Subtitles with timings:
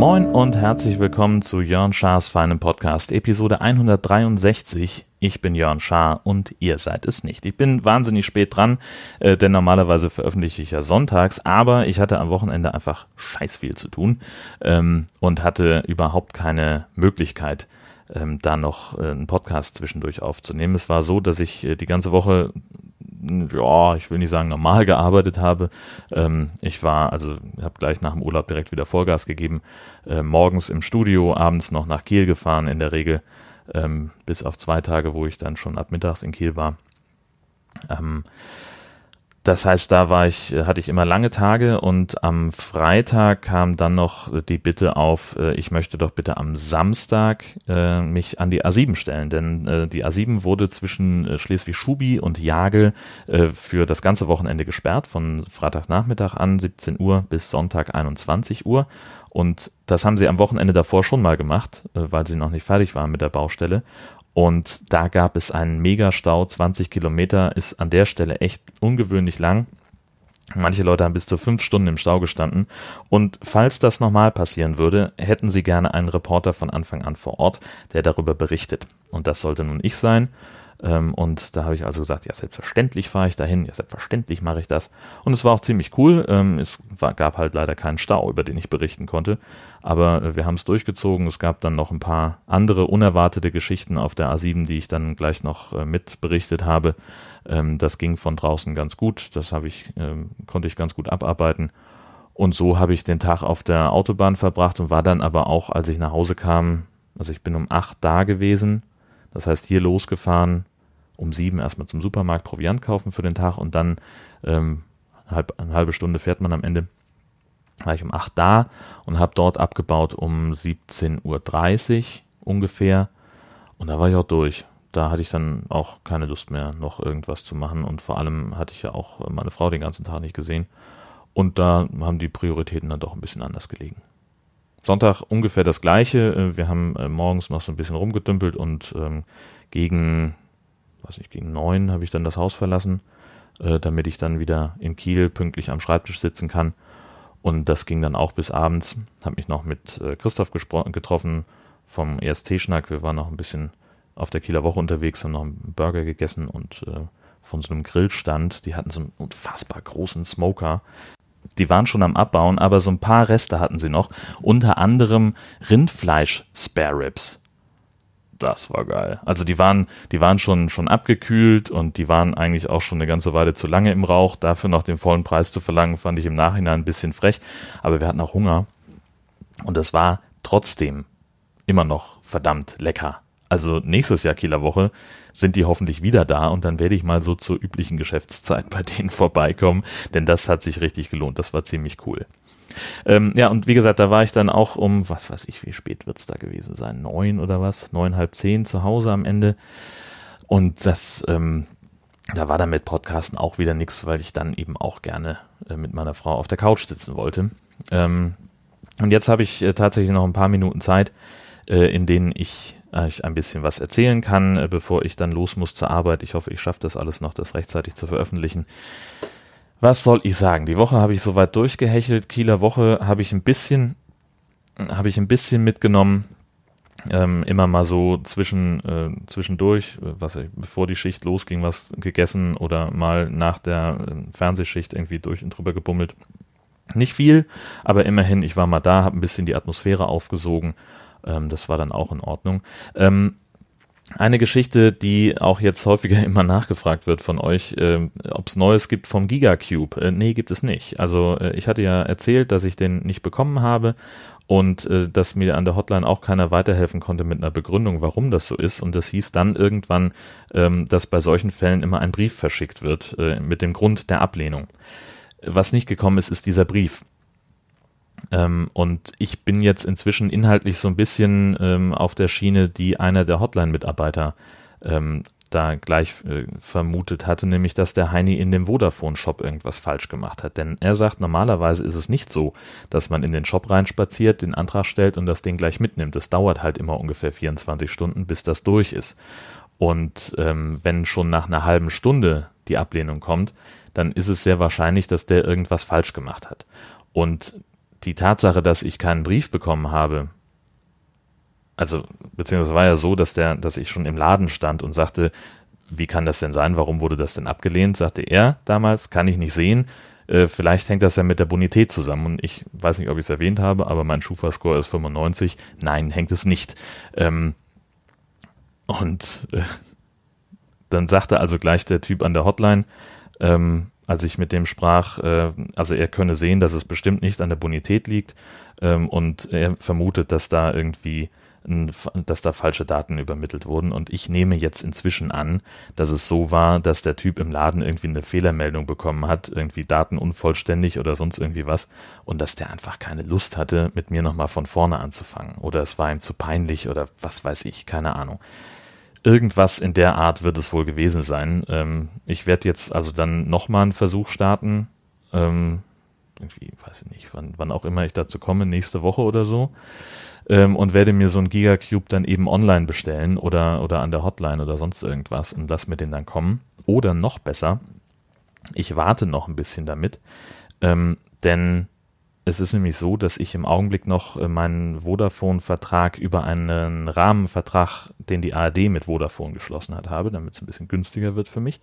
[0.00, 5.04] Moin und herzlich willkommen zu Jörn Schars feinem Podcast, Episode 163.
[5.18, 7.44] Ich bin Jörn Schaar und ihr seid es nicht.
[7.44, 8.78] Ich bin wahnsinnig spät dran,
[9.18, 13.74] äh, denn normalerweise veröffentliche ich ja sonntags, aber ich hatte am Wochenende einfach scheiß viel
[13.74, 14.20] zu tun
[14.62, 17.66] ähm, und hatte überhaupt keine Möglichkeit,
[18.14, 20.74] ähm, da noch äh, einen Podcast zwischendurch aufzunehmen.
[20.74, 22.52] Es war so, dass ich äh, die ganze Woche
[23.52, 25.70] ja, ich will nicht sagen normal gearbeitet habe.
[26.12, 29.60] Ähm, ich war, also habe gleich nach dem Urlaub direkt wieder Vollgas gegeben.
[30.06, 33.22] Äh, morgens im Studio, abends noch nach Kiel gefahren in der Regel,
[33.74, 36.76] ähm, bis auf zwei Tage, wo ich dann schon ab mittags in Kiel war.
[37.88, 38.24] Ähm,
[39.50, 43.74] das heißt, da war ich, äh, hatte ich immer lange Tage und am Freitag kam
[43.74, 48.52] dann noch die Bitte auf, äh, ich möchte doch bitte am Samstag äh, mich an
[48.52, 52.92] die A7 stellen, denn äh, die A7 wurde zwischen äh, Schleswig-Schubi und Jagel
[53.26, 58.86] äh, für das ganze Wochenende gesperrt, von Freitagnachmittag an 17 Uhr bis Sonntag 21 Uhr.
[59.30, 62.94] Und das haben sie am Wochenende davor schon mal gemacht, weil sie noch nicht fertig
[62.94, 63.82] waren mit der Baustelle.
[64.34, 69.66] Und da gab es einen Megastau, 20 Kilometer, ist an der Stelle echt ungewöhnlich lang.
[70.54, 72.66] Manche Leute haben bis zu fünf Stunden im Stau gestanden.
[73.08, 77.38] Und falls das nochmal passieren würde, hätten sie gerne einen Reporter von Anfang an vor
[77.38, 77.60] Ort,
[77.92, 78.86] der darüber berichtet.
[79.10, 80.28] Und das sollte nun ich sein.
[80.82, 84.60] Ähm, und da habe ich also gesagt, ja, selbstverständlich fahre ich dahin, ja, selbstverständlich mache
[84.60, 84.90] ich das.
[85.24, 86.24] Und es war auch ziemlich cool.
[86.28, 89.38] Ähm, es war, gab halt leider keinen Stau, über den ich berichten konnte.
[89.82, 91.26] Aber äh, wir haben es durchgezogen.
[91.26, 95.16] Es gab dann noch ein paar andere unerwartete Geschichten auf der A7, die ich dann
[95.16, 96.94] gleich noch äh, mit berichtet habe.
[97.46, 99.36] Ähm, das ging von draußen ganz gut.
[99.36, 101.70] Das habe ich, ähm, konnte ich ganz gut abarbeiten.
[102.32, 105.68] Und so habe ich den Tag auf der Autobahn verbracht und war dann aber auch,
[105.68, 106.84] als ich nach Hause kam,
[107.18, 108.82] also ich bin um acht da gewesen,
[109.32, 110.64] das heißt hier losgefahren,
[111.20, 113.96] um sieben erstmal zum Supermarkt Proviant kaufen für den Tag und dann
[114.42, 114.82] ähm,
[115.28, 116.88] halb, eine halbe Stunde fährt man am Ende.
[117.84, 118.68] War ich um acht da
[119.06, 123.08] und habe dort abgebaut um 17.30 Uhr ungefähr.
[123.78, 124.64] Und da war ich auch durch.
[124.92, 127.84] Da hatte ich dann auch keine Lust mehr, noch irgendwas zu machen.
[127.84, 130.66] Und vor allem hatte ich ja auch meine Frau den ganzen Tag nicht gesehen.
[131.32, 134.02] Und da haben die Prioritäten dann doch ein bisschen anders gelegen.
[134.82, 136.34] Sonntag ungefähr das gleiche.
[136.34, 139.24] Äh, wir haben äh, morgens noch so ein bisschen rumgedümpelt und ähm,
[139.70, 140.34] gegen
[141.02, 143.00] weiß nicht, gegen neun habe ich dann das Haus verlassen,
[143.60, 146.74] äh, damit ich dann wieder in Kiel pünktlich am Schreibtisch sitzen kann.
[147.42, 148.96] Und das ging dann auch bis abends.
[149.24, 151.44] Habe mich noch mit äh, Christoph getroffen
[151.86, 152.90] vom EST-Schnack.
[152.90, 153.70] Wir waren noch ein bisschen
[154.14, 157.00] auf der Kieler Woche unterwegs, haben noch einen Burger gegessen und äh,
[157.42, 158.66] von so einem Grillstand.
[158.66, 160.82] Die hatten so einen unfassbar großen Smoker.
[161.58, 164.10] Die waren schon am Abbauen, aber so ein paar Reste hatten sie noch.
[164.42, 165.34] Unter anderem
[165.68, 167.39] Rindfleisch-Spare-Ribs
[168.40, 169.20] das war geil.
[169.24, 173.06] Also die waren, die waren schon, schon abgekühlt und die waren eigentlich auch schon eine
[173.06, 174.36] ganze Weile zu lange im Rauch.
[174.36, 177.40] Dafür noch den vollen Preis zu verlangen, fand ich im Nachhinein ein bisschen frech.
[177.82, 178.66] Aber wir hatten auch Hunger.
[179.64, 181.04] Und es war trotzdem
[181.66, 183.20] immer noch verdammt lecker.
[183.50, 184.92] Also nächstes Jahr Kieler Woche
[185.34, 188.82] sind die hoffentlich wieder da und dann werde ich mal so zur üblichen Geschäftszeit bei
[188.82, 189.84] denen vorbeikommen,
[190.14, 191.38] denn das hat sich richtig gelohnt.
[191.38, 192.26] Das war ziemlich cool.
[193.04, 195.72] Ähm, ja, und wie gesagt, da war ich dann auch um, was weiß ich, wie
[195.72, 197.02] spät wird es da gewesen sein?
[197.02, 197.92] Neun oder was?
[197.92, 199.56] Neun, halb zehn zu Hause am Ende.
[200.46, 201.66] Und das, ähm,
[202.32, 205.76] da war dann mit Podcasten auch wieder nichts, weil ich dann eben auch gerne äh,
[205.76, 207.50] mit meiner Frau auf der Couch sitzen wollte.
[207.90, 208.34] Ähm,
[209.02, 211.10] und jetzt habe ich äh, tatsächlich noch ein paar Minuten Zeit,
[211.68, 215.56] äh, in denen ich euch ein bisschen was erzählen kann, äh, bevor ich dann los
[215.56, 216.22] muss zur Arbeit.
[216.22, 218.66] Ich hoffe, ich schaffe das alles noch, das rechtzeitig zu veröffentlichen.
[219.80, 220.66] Was soll ich sagen?
[220.66, 222.28] Die Woche habe ich soweit durchgehechelt.
[222.28, 223.96] Kieler Woche habe ich ein bisschen,
[224.78, 226.24] habe ich ein bisschen mitgenommen.
[227.10, 232.58] Ähm, immer mal so zwischen, äh, zwischendurch, was ich, bevor die Schicht losging, was gegessen
[232.58, 236.14] oder mal nach der äh, Fernsehschicht irgendwie durch und drüber gebummelt.
[236.94, 237.46] Nicht viel,
[237.84, 240.74] aber immerhin, ich war mal da, habe ein bisschen die Atmosphäre aufgesogen.
[241.26, 242.62] Ähm, das war dann auch in Ordnung.
[242.94, 243.36] Ähm,
[244.18, 248.88] eine Geschichte, die auch jetzt häufiger immer nachgefragt wird von euch, äh, ob es Neues
[248.88, 250.00] gibt vom Gigacube.
[250.00, 251.00] Äh, nee, gibt es nicht.
[251.00, 253.94] Also äh, ich hatte ja erzählt, dass ich den nicht bekommen habe
[254.46, 258.30] und äh, dass mir an der Hotline auch keiner weiterhelfen konnte mit einer Begründung, warum
[258.30, 258.82] das so ist.
[258.82, 260.12] Und das hieß dann irgendwann,
[260.52, 264.20] ähm, dass bei solchen Fällen immer ein Brief verschickt wird äh, mit dem Grund der
[264.20, 264.66] Ablehnung.
[265.42, 267.02] Was nicht gekommen ist, ist dieser Brief.
[268.30, 272.98] Ähm, und ich bin jetzt inzwischen inhaltlich so ein bisschen ähm, auf der Schiene, die
[272.98, 274.34] einer der Hotline-Mitarbeiter
[274.82, 280.08] ähm, da gleich äh, vermutet hatte, nämlich dass der Heini in dem Vodafone-Shop irgendwas falsch
[280.08, 280.56] gemacht hat.
[280.56, 282.52] Denn er sagt, normalerweise ist es nicht so,
[282.88, 286.16] dass man in den Shop reinspaziert, den Antrag stellt und das Ding gleich mitnimmt.
[286.16, 289.16] Es dauert halt immer ungefähr 24 Stunden, bis das durch ist.
[289.78, 293.52] Und ähm, wenn schon nach einer halben Stunde die Ablehnung kommt,
[293.94, 296.66] dann ist es sehr wahrscheinlich, dass der irgendwas falsch gemacht hat.
[297.12, 297.54] Und
[298.04, 300.28] die Tatsache, dass ich keinen Brief bekommen habe,
[301.80, 302.04] also
[302.36, 305.32] beziehungsweise war ja so, dass der, dass ich schon im Laden stand und sagte,
[305.88, 306.76] wie kann das denn sein?
[306.76, 307.96] Warum wurde das denn abgelehnt?
[307.96, 309.86] Sagte er damals, kann ich nicht sehen.
[310.26, 312.26] Äh, vielleicht hängt das ja mit der Bonität zusammen.
[312.26, 315.56] Und ich weiß nicht, ob ich es erwähnt habe, aber mein Schufa-Score ist 95.
[315.80, 316.76] Nein, hängt es nicht.
[317.16, 317.54] Ähm,
[318.86, 319.62] und äh,
[320.90, 322.84] dann sagte also gleich der Typ an der Hotline,
[323.40, 327.40] ähm, als ich mit dem sprach, äh, also er könne sehen, dass es bestimmt nicht
[327.40, 328.34] an der Bonität liegt
[328.82, 331.30] ähm, und er vermutet, dass da irgendwie
[331.62, 333.92] dass da falsche Daten übermittelt wurden.
[333.92, 335.60] Und ich nehme jetzt inzwischen an,
[335.94, 339.82] dass es so war, dass der Typ im Laden irgendwie eine Fehlermeldung bekommen hat, irgendwie
[339.82, 341.88] Daten unvollständig oder sonst irgendwie was,
[342.24, 345.56] und dass der einfach keine Lust hatte, mit mir nochmal von vorne anzufangen.
[345.56, 348.40] Oder es war ihm zu peinlich oder was weiß ich, keine Ahnung
[349.22, 351.64] irgendwas in der Art wird es wohl gewesen sein.
[351.68, 354.88] Ähm, ich werde jetzt also dann nochmal einen Versuch starten.
[355.32, 355.80] Ähm,
[356.38, 359.70] irgendwie, weiß ich nicht, wann, wann auch immer ich dazu komme, nächste Woche oder so.
[360.48, 364.24] Ähm, und werde mir so ein Gigacube dann eben online bestellen oder, oder an der
[364.24, 366.60] Hotline oder sonst irgendwas und lass mir den dann kommen.
[366.86, 367.80] Oder noch besser,
[368.74, 370.20] ich warte noch ein bisschen damit,
[370.80, 371.88] ähm, denn
[372.44, 378.10] es ist nämlich so, dass ich im Augenblick noch äh, meinen Vodafone-Vertrag über einen Rahmenvertrag,
[378.18, 381.60] den die ARD mit Vodafone geschlossen hat, habe, damit es ein bisschen günstiger wird für
[381.60, 381.80] mich.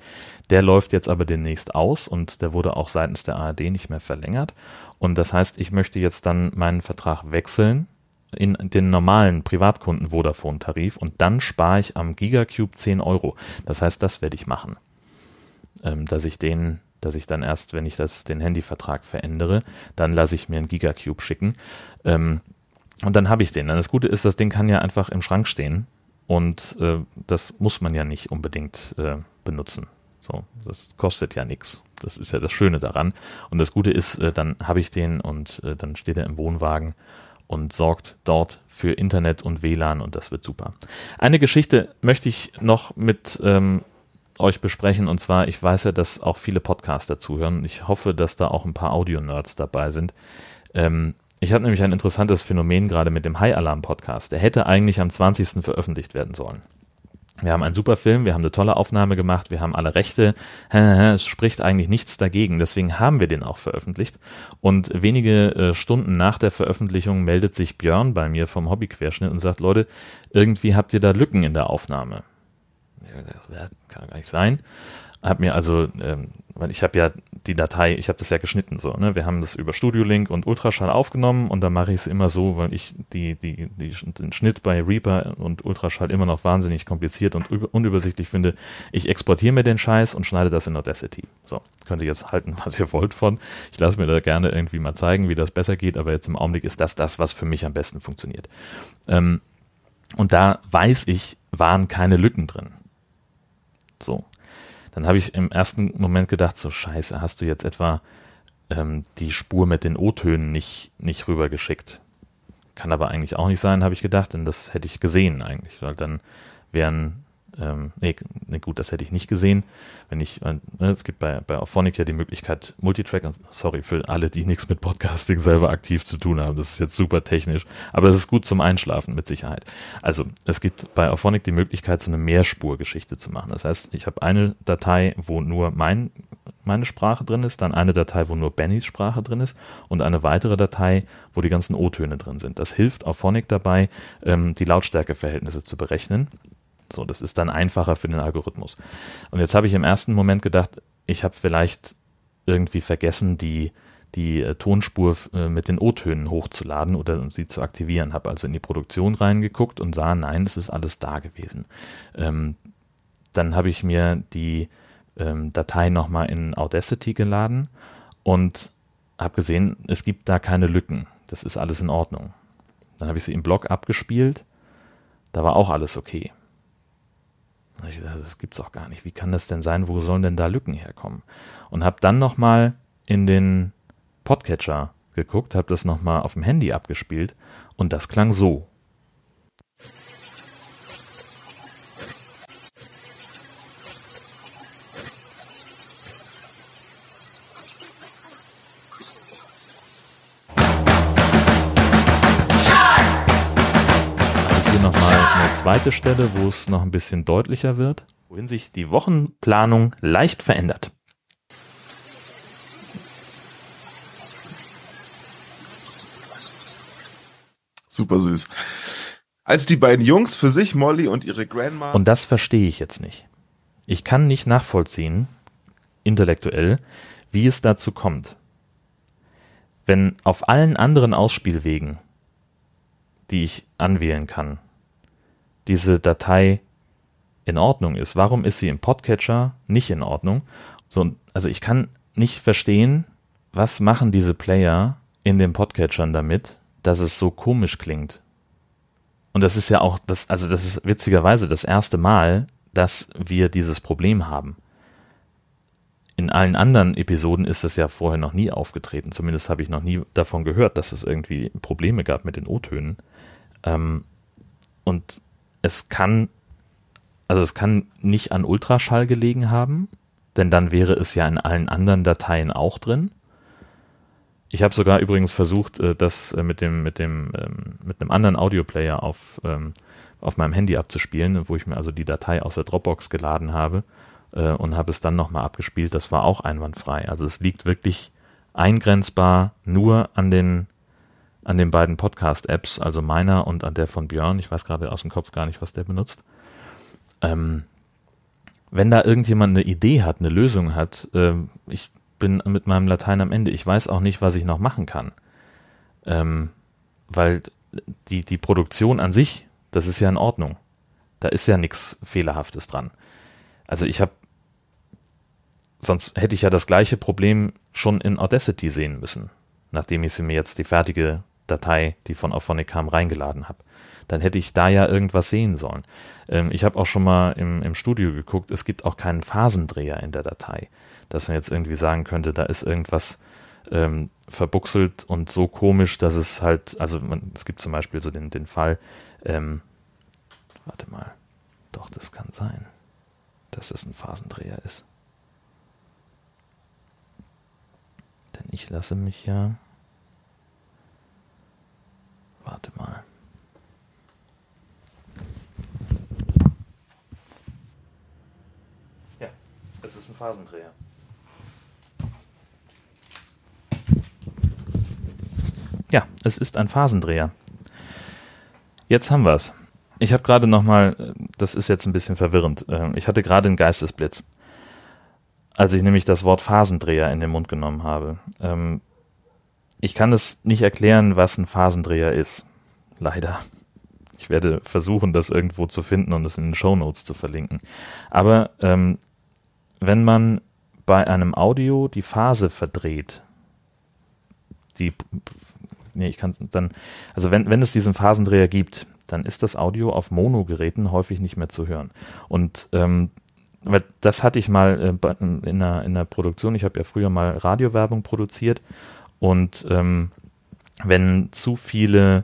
[0.50, 4.00] Der läuft jetzt aber demnächst aus und der wurde auch seitens der ARD nicht mehr
[4.00, 4.56] verlängert.
[5.00, 7.88] Und das heißt, ich möchte jetzt dann meinen Vertrag wechseln
[8.36, 13.36] in den normalen Privatkunden Vodafone-Tarif und dann spare ich am Gigacube 10 Euro.
[13.66, 14.76] Das heißt, das werde ich machen.
[15.84, 19.64] Ähm, dass ich den dass ich dann erst, wenn ich das, den Handyvertrag verändere,
[19.96, 21.56] dann lasse ich mir einen Gigacube schicken.
[22.04, 22.42] Ähm,
[23.04, 23.68] und dann habe ich den.
[23.68, 25.86] Das Gute ist, das Ding kann ja einfach im Schrank stehen
[26.26, 26.98] und äh,
[27.28, 29.88] das muss man ja nicht unbedingt äh, benutzen.
[30.20, 31.84] So, das kostet ja nichts.
[32.00, 33.14] Das ist ja das Schöne daran.
[33.50, 36.38] Und das Gute ist, äh, dann habe ich den und äh, dann steht er im
[36.38, 36.96] Wohnwagen
[37.48, 40.74] und sorgt dort für Internet und WLAN und das wird super.
[41.18, 43.84] Eine Geschichte möchte ich noch mit ähm,
[44.40, 45.08] euch besprechen.
[45.08, 47.64] Und zwar, ich weiß ja, dass auch viele Podcaster zuhören.
[47.66, 50.14] Ich hoffe, dass da auch ein paar Audio-Nerds dabei sind.
[50.74, 54.32] Ähm, ich habe nämlich ein interessantes Phänomen gerade mit dem High Alarm Podcast.
[54.32, 55.64] Der hätte eigentlich am 20.
[55.64, 56.62] veröffentlicht werden sollen.
[57.44, 60.34] Wir haben einen super Film, wir haben eine tolle Aufnahme gemacht, wir haben alle Rechte.
[60.72, 64.18] Es spricht eigentlich nichts dagegen, deswegen haben wir den auch veröffentlicht.
[64.60, 69.40] Und wenige äh, Stunden nach der Veröffentlichung meldet sich Björn bei mir vom Hobbyquerschnitt und
[69.40, 69.86] sagt, Leute,
[70.32, 72.24] irgendwie habt ihr da Lücken in der Aufnahme
[73.50, 74.62] das kann gar nicht sein.
[75.24, 77.12] Hab mir also, ähm, weil ich habe ja
[77.48, 79.16] die Datei, ich habe das ja geschnitten so, ne?
[79.16, 82.30] Wir haben das über Studio Link und Ultraschall aufgenommen und dann mache ich es immer
[82.30, 86.86] so, weil ich die, die, die, den Schnitt bei Reaper und Ultraschall immer noch wahnsinnig
[86.86, 88.54] kompliziert und unübersichtlich finde.
[88.92, 91.24] Ich exportiere mir den Scheiß und schneide das in Audacity.
[91.46, 93.40] So, könnt ihr jetzt halten, was ihr wollt von.
[93.72, 96.36] Ich lasse mir da gerne irgendwie mal zeigen, wie das besser geht, aber jetzt im
[96.36, 98.50] Augenblick ist das das, was für mich am besten funktioniert.
[99.08, 99.42] Ähm,
[100.16, 102.72] und da weiß ich, waren keine Lücken drin.
[104.02, 104.26] So.
[104.92, 108.02] Dann habe ich im ersten Moment gedacht, so scheiße, hast du jetzt etwa
[108.70, 112.02] ähm, die Spur mit den O-Tönen nicht, nicht rübergeschickt.
[112.76, 115.82] Kann aber eigentlich auch nicht sein, habe ich gedacht, denn das hätte ich gesehen eigentlich,
[115.82, 116.20] weil dann
[116.72, 117.24] wären
[117.60, 118.16] ähm, nee,
[118.62, 119.64] gut, das hätte ich nicht gesehen.
[120.10, 124.08] Wenn ich, äh, ne, es gibt bei, bei Auphonic ja die Möglichkeit, Multitrack, sorry für
[124.08, 127.66] alle, die nichts mit Podcasting selber aktiv zu tun haben, das ist jetzt super technisch,
[127.94, 129.66] aber das ist gut zum Einschlafen mit Sicherheit.
[130.02, 133.52] Also, es gibt bei Auphonic die Möglichkeit, so eine Mehrspurgeschichte zu machen.
[133.52, 136.12] Das heißt, ich habe eine Datei, wo nur mein,
[136.64, 140.24] meine Sprache drin ist, dann eine Datei, wo nur Bennys Sprache drin ist und eine
[140.24, 142.60] weitere Datei, wo die ganzen O-Töne drin sind.
[142.60, 143.90] Das hilft Auphonic dabei,
[144.24, 146.28] ähm, die Lautstärkeverhältnisse zu berechnen
[146.94, 148.78] so, das ist dann einfacher für den Algorithmus.
[149.32, 151.96] Und jetzt habe ich im ersten Moment gedacht, ich habe vielleicht
[152.46, 153.72] irgendwie vergessen, die,
[154.16, 158.14] die äh, Tonspur äh, mit den O-Tönen hochzuladen oder sie zu aktivieren.
[158.14, 161.66] Habe also in die Produktion reingeguckt und sah, nein, es ist alles da gewesen.
[162.16, 162.56] Ähm,
[163.34, 164.70] dann habe ich mir die
[165.18, 167.68] ähm, Datei nochmal in Audacity geladen
[168.24, 168.72] und
[169.20, 171.08] habe gesehen, es gibt da keine Lücken.
[171.28, 172.34] Das ist alles in Ordnung.
[172.98, 174.46] Dann habe ich sie im Blog abgespielt.
[175.32, 176.32] Da war auch alles okay.
[177.88, 179.06] Ich dachte, das gibt's auch gar nicht.
[179.06, 179.88] Wie kann das denn sein?
[179.88, 181.24] Wo sollen denn da Lücken herkommen?
[181.70, 182.74] Und habe dann nochmal
[183.06, 183.74] in den
[184.24, 187.36] Podcatcher geguckt, habe das nochmal auf dem Handy abgespielt
[187.76, 188.68] und das klang so.
[205.58, 210.92] Zweite Stelle, wo es noch ein bisschen deutlicher wird, wohin sich die Wochenplanung leicht verändert.
[217.88, 218.48] Super süß.
[219.44, 221.92] Als die beiden Jungs für sich, Molly und ihre Grandma.
[221.92, 223.28] Und das verstehe ich jetzt nicht.
[223.86, 225.28] Ich kann nicht nachvollziehen,
[226.04, 226.80] intellektuell,
[227.32, 228.36] wie es dazu kommt.
[229.86, 231.98] Wenn auf allen anderen Ausspielwegen,
[233.32, 234.60] die ich anwählen kann,
[235.68, 236.62] diese Datei
[237.46, 240.42] in Ordnung ist, warum ist sie im Podcatcher nicht in Ordnung?
[240.90, 243.06] So, also ich kann nicht verstehen,
[243.54, 248.22] was machen diese Player in den Podcatchern damit, dass es so komisch klingt.
[249.34, 253.50] Und das ist ja auch das, also das ist witzigerweise das erste Mal, dass wir
[253.50, 254.58] dieses Problem haben.
[256.16, 259.12] In allen anderen Episoden ist das ja vorher noch nie aufgetreten.
[259.12, 262.98] Zumindest habe ich noch nie davon gehört, dass es irgendwie Probleme gab mit den O-Tönen.
[263.64, 264.04] Ähm,
[264.84, 265.22] und
[265.68, 266.30] es kann,
[267.28, 269.90] also es kann nicht an Ultraschall gelegen haben,
[270.38, 273.12] denn dann wäre es ja in allen anderen Dateien auch drin.
[274.50, 278.12] Ich habe sogar übrigens versucht, äh, das äh, mit dem, mit dem, ähm, mit einem
[278.12, 279.74] anderen Audioplayer auf, ähm,
[280.22, 283.84] auf meinem Handy abzuspielen, wo ich mir also die Datei aus der Dropbox geladen habe
[284.32, 285.94] äh, und habe es dann nochmal abgespielt.
[285.94, 287.10] Das war auch einwandfrei.
[287.10, 288.12] Also es liegt wirklich
[288.54, 290.68] eingrenzbar nur an den,
[291.48, 294.38] an den beiden Podcast-Apps, also meiner und an der von Björn.
[294.38, 296.22] Ich weiß gerade aus dem Kopf gar nicht, was der benutzt.
[297.22, 297.64] Ähm,
[298.70, 301.36] wenn da irgendjemand eine Idee hat, eine Lösung hat, äh,
[301.68, 301.90] ich
[302.20, 303.52] bin mit meinem Latein am Ende.
[303.52, 305.14] Ich weiß auch nicht, was ich noch machen kann.
[306.06, 306.50] Ähm,
[307.08, 307.44] weil
[308.10, 310.58] die, die Produktion an sich, das ist ja in Ordnung.
[311.22, 312.92] Da ist ja nichts Fehlerhaftes dran.
[313.68, 314.12] Also ich habe,
[315.80, 319.30] sonst hätte ich ja das gleiche Problem schon in Audacity sehen müssen,
[319.72, 323.60] nachdem ich sie mir jetzt die fertige Datei, die von Auphonic kam, reingeladen habe.
[324.08, 325.84] Dann hätte ich da ja irgendwas sehen sollen.
[326.30, 330.02] Ähm, ich habe auch schon mal im, im Studio geguckt, es gibt auch keinen Phasendreher
[330.02, 330.70] in der Datei
[331.10, 333.20] dass man jetzt irgendwie sagen könnte, da ist irgendwas
[333.72, 338.12] ähm, verbuchselt und so komisch, dass es halt, also man, es gibt zum Beispiel so
[338.12, 338.80] den, den Fall,
[339.24, 339.62] ähm,
[340.66, 341.14] warte mal,
[341.72, 342.66] doch, das kann sein,
[343.52, 344.86] dass es ein Phasendreher ist.
[348.36, 349.56] Denn ich lasse mich ja,
[352.44, 353.04] warte mal.
[359.20, 359.30] Ja,
[359.82, 360.72] es ist ein Phasendreher.
[365.92, 367.32] Ja, es ist ein Phasendreher.
[368.90, 369.54] Jetzt haben wir es.
[370.00, 373.56] Ich habe gerade nochmal, das ist jetzt ein bisschen verwirrend, ähm, ich hatte gerade einen
[373.56, 374.24] Geistesblitz,
[375.56, 378.18] als ich nämlich das Wort Phasendreher in den Mund genommen habe.
[378.40, 378.82] Ähm,
[379.80, 382.46] ich kann es nicht erklären, was ein Phasendreher ist.
[383.00, 383.40] Leider.
[384.20, 387.60] Ich werde versuchen, das irgendwo zu finden und es in den Show Notes zu verlinken.
[388.10, 388.98] Aber ähm,
[389.80, 390.42] wenn man
[390.86, 393.22] bei einem Audio die Phase verdreht,
[394.80, 394.94] die
[395.94, 396.70] nee, ich kann dann,
[397.16, 401.38] also wenn, wenn es diesen Phasendreher gibt, dann ist das Audio auf Mono-Geräten häufig nicht
[401.38, 401.92] mehr zu hören.
[402.30, 403.10] Und ähm,
[404.02, 407.38] das hatte ich mal äh, in, der, in der Produktion, ich habe ja früher mal
[407.38, 408.62] Radiowerbung produziert
[409.20, 410.12] und ähm,
[410.84, 412.24] wenn zu viele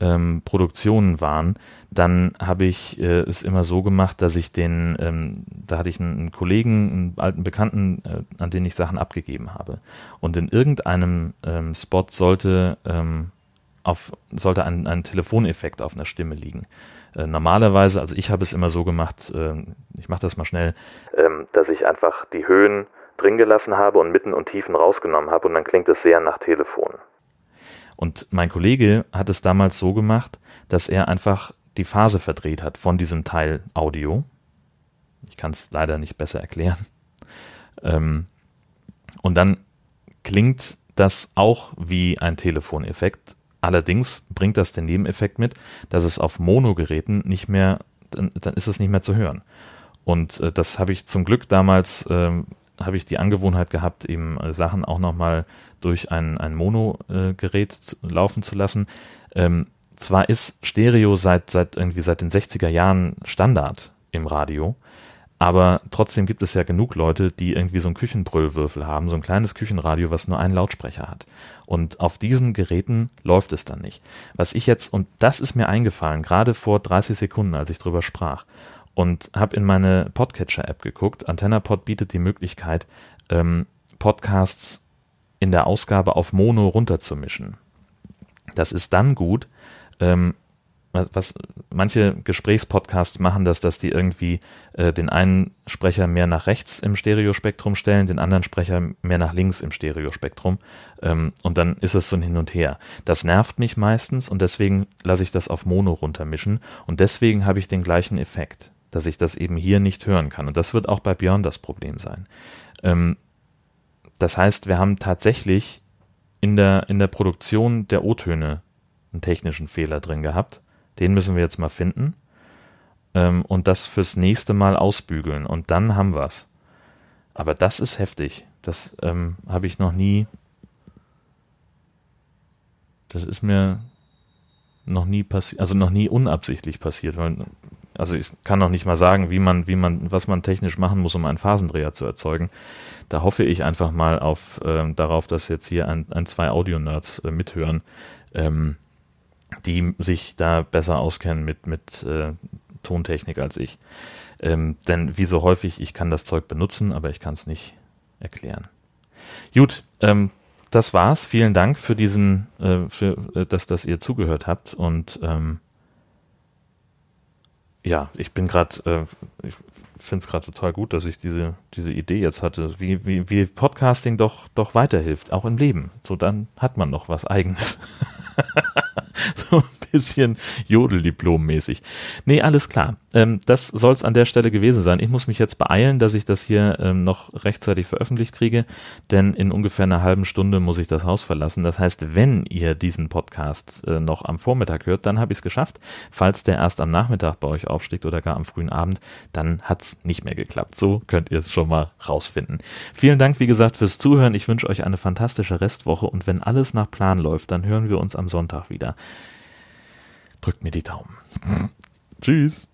[0.00, 1.54] ähm, Produktionen waren,
[1.90, 6.00] dann habe ich äh, es immer so gemacht, dass ich den, ähm, da hatte ich
[6.00, 9.80] einen, einen, Kollegen, einen alten Bekannten, äh, an den ich Sachen abgegeben habe.
[10.20, 13.30] Und in irgendeinem ähm, Spot sollte ähm,
[13.82, 16.66] auf, sollte ein, ein Telefoneffekt auf einer Stimme liegen.
[17.16, 19.54] Äh, normalerweise, also ich habe es immer so gemacht, äh,
[19.98, 20.74] ich mache das mal schnell,
[21.16, 22.86] ähm, dass ich einfach die Höhen
[23.16, 26.38] drin gelassen habe und Mitten und Tiefen rausgenommen habe und dann klingt es sehr nach
[26.38, 26.94] Telefon.
[27.96, 30.38] Und mein Kollege hat es damals so gemacht,
[30.68, 34.24] dass er einfach die Phase verdreht hat von diesem Teil Audio.
[35.28, 36.86] Ich kann es leider nicht besser erklären.
[37.82, 38.26] Ähm,
[39.22, 39.58] und dann
[40.22, 43.36] klingt das auch wie ein Telefoneffekt.
[43.60, 45.54] Allerdings bringt das den Nebeneffekt mit,
[45.88, 49.42] dass es auf Mono-Geräten nicht mehr, dann, dann, ist es nicht mehr zu hören.
[50.04, 52.30] Und äh, das habe ich zum Glück damals, äh,
[52.80, 55.44] habe ich die Angewohnheit gehabt, eben äh, Sachen auch nochmal
[55.80, 58.86] durch ein, ein Mono-Gerät laufen zu lassen.
[59.34, 59.66] Ähm,
[59.96, 64.76] zwar ist Stereo seit, seit irgendwie seit den 60er Jahren Standard im Radio,
[65.38, 69.22] aber trotzdem gibt es ja genug Leute, die irgendwie so einen Küchenbrüllwürfel haben, so ein
[69.22, 71.26] kleines Küchenradio, was nur einen Lautsprecher hat.
[71.66, 74.02] Und auf diesen Geräten läuft es dann nicht.
[74.34, 78.00] Was ich jetzt, und das ist mir eingefallen, gerade vor 30 Sekunden, als ich drüber
[78.00, 78.46] sprach,
[78.96, 81.28] und habe in meine Podcatcher-App geguckt.
[81.28, 82.86] AntennaPod bietet die Möglichkeit,
[83.28, 83.66] ähm,
[83.98, 84.80] Podcasts
[85.38, 87.58] in der Ausgabe auf Mono runterzumischen.
[88.54, 89.48] Das ist dann gut,
[90.00, 90.34] ähm,
[90.92, 91.34] was
[91.68, 94.40] manche Gesprächspodcasts machen das, dass die irgendwie
[94.72, 99.34] äh, den einen Sprecher mehr nach rechts im Stereospektrum stellen, den anderen Sprecher mehr nach
[99.34, 100.58] links im Stereospektrum.
[101.02, 102.78] Ähm, und dann ist es so ein Hin und Her.
[103.04, 106.60] Das nervt mich meistens und deswegen lasse ich das auf Mono runtermischen.
[106.86, 110.46] Und deswegen habe ich den gleichen Effekt, dass ich das eben hier nicht hören kann.
[110.46, 112.26] Und das wird auch bei Björn das Problem sein.
[112.82, 113.16] Ähm,
[114.18, 115.82] das heißt, wir haben tatsächlich
[116.40, 118.62] in der, in der Produktion der O-Töne
[119.12, 120.62] einen technischen Fehler drin gehabt.
[120.98, 122.14] Den müssen wir jetzt mal finden
[123.14, 126.48] ähm, und das fürs nächste Mal ausbügeln und dann haben wir es.
[127.34, 128.46] Aber das ist heftig.
[128.62, 130.26] Das ähm, habe ich noch nie.
[133.08, 133.80] Das ist mir
[134.84, 137.16] noch nie passiert, also noch nie unabsichtlich passiert.
[137.16, 137.36] Weil,
[137.98, 141.00] also ich kann noch nicht mal sagen, wie man, wie man, was man technisch machen
[141.00, 142.50] muss, um einen Phasendreher zu erzeugen.
[143.08, 147.20] Da hoffe ich einfach mal auf äh, darauf, dass jetzt hier ein, ein zwei Audio-Nerds
[147.20, 147.82] äh, mithören.
[148.34, 148.76] Ähm,
[149.64, 152.32] die sich da besser auskennen mit, mit äh,
[152.82, 153.78] Tontechnik als ich.
[154.40, 157.74] Ähm, denn wie so häufig, ich kann das Zeug benutzen, aber ich kann es nicht
[158.20, 158.68] erklären.
[159.54, 160.30] Gut, ähm,
[160.70, 161.24] das war's.
[161.24, 165.60] Vielen Dank für diesen, äh, für, äh, dass, dass ihr zugehört habt und ähm,
[167.86, 169.54] ja, ich bin gerade, äh, ich
[169.96, 173.46] finde es gerade total gut, dass ich diese, diese Idee jetzt hatte, wie, wie, wie
[173.46, 175.92] Podcasting doch, doch weiterhilft, auch im Leben.
[176.02, 177.78] So, dann hat man noch was Eigenes.
[179.50, 179.62] so
[179.96, 180.36] bisschen
[180.68, 181.80] Jodeldiplom-mäßig.
[182.24, 182.96] Nee, alles klar.
[183.14, 185.00] Ähm, das soll es an der Stelle gewesen sein.
[185.00, 188.66] Ich muss mich jetzt beeilen, dass ich das hier ähm, noch rechtzeitig veröffentlicht kriege,
[189.10, 191.62] denn in ungefähr einer halben Stunde muss ich das Haus verlassen.
[191.62, 195.42] Das heißt, wenn ihr diesen Podcast äh, noch am Vormittag hört, dann habe ich es
[195.42, 195.80] geschafft.
[196.10, 199.00] Falls der erst am Nachmittag bei euch aufsteigt oder gar am frühen Abend,
[199.32, 200.74] dann hat es nicht mehr geklappt.
[200.74, 202.58] So könnt ihr es schon mal rausfinden.
[202.92, 204.34] Vielen Dank, wie gesagt, fürs Zuhören.
[204.34, 207.98] Ich wünsche euch eine fantastische Restwoche und wenn alles nach Plan läuft, dann hören wir
[207.98, 208.94] uns am Sonntag wieder.
[210.46, 211.18] Drückt mir die Daumen.
[212.20, 212.68] Tschüss.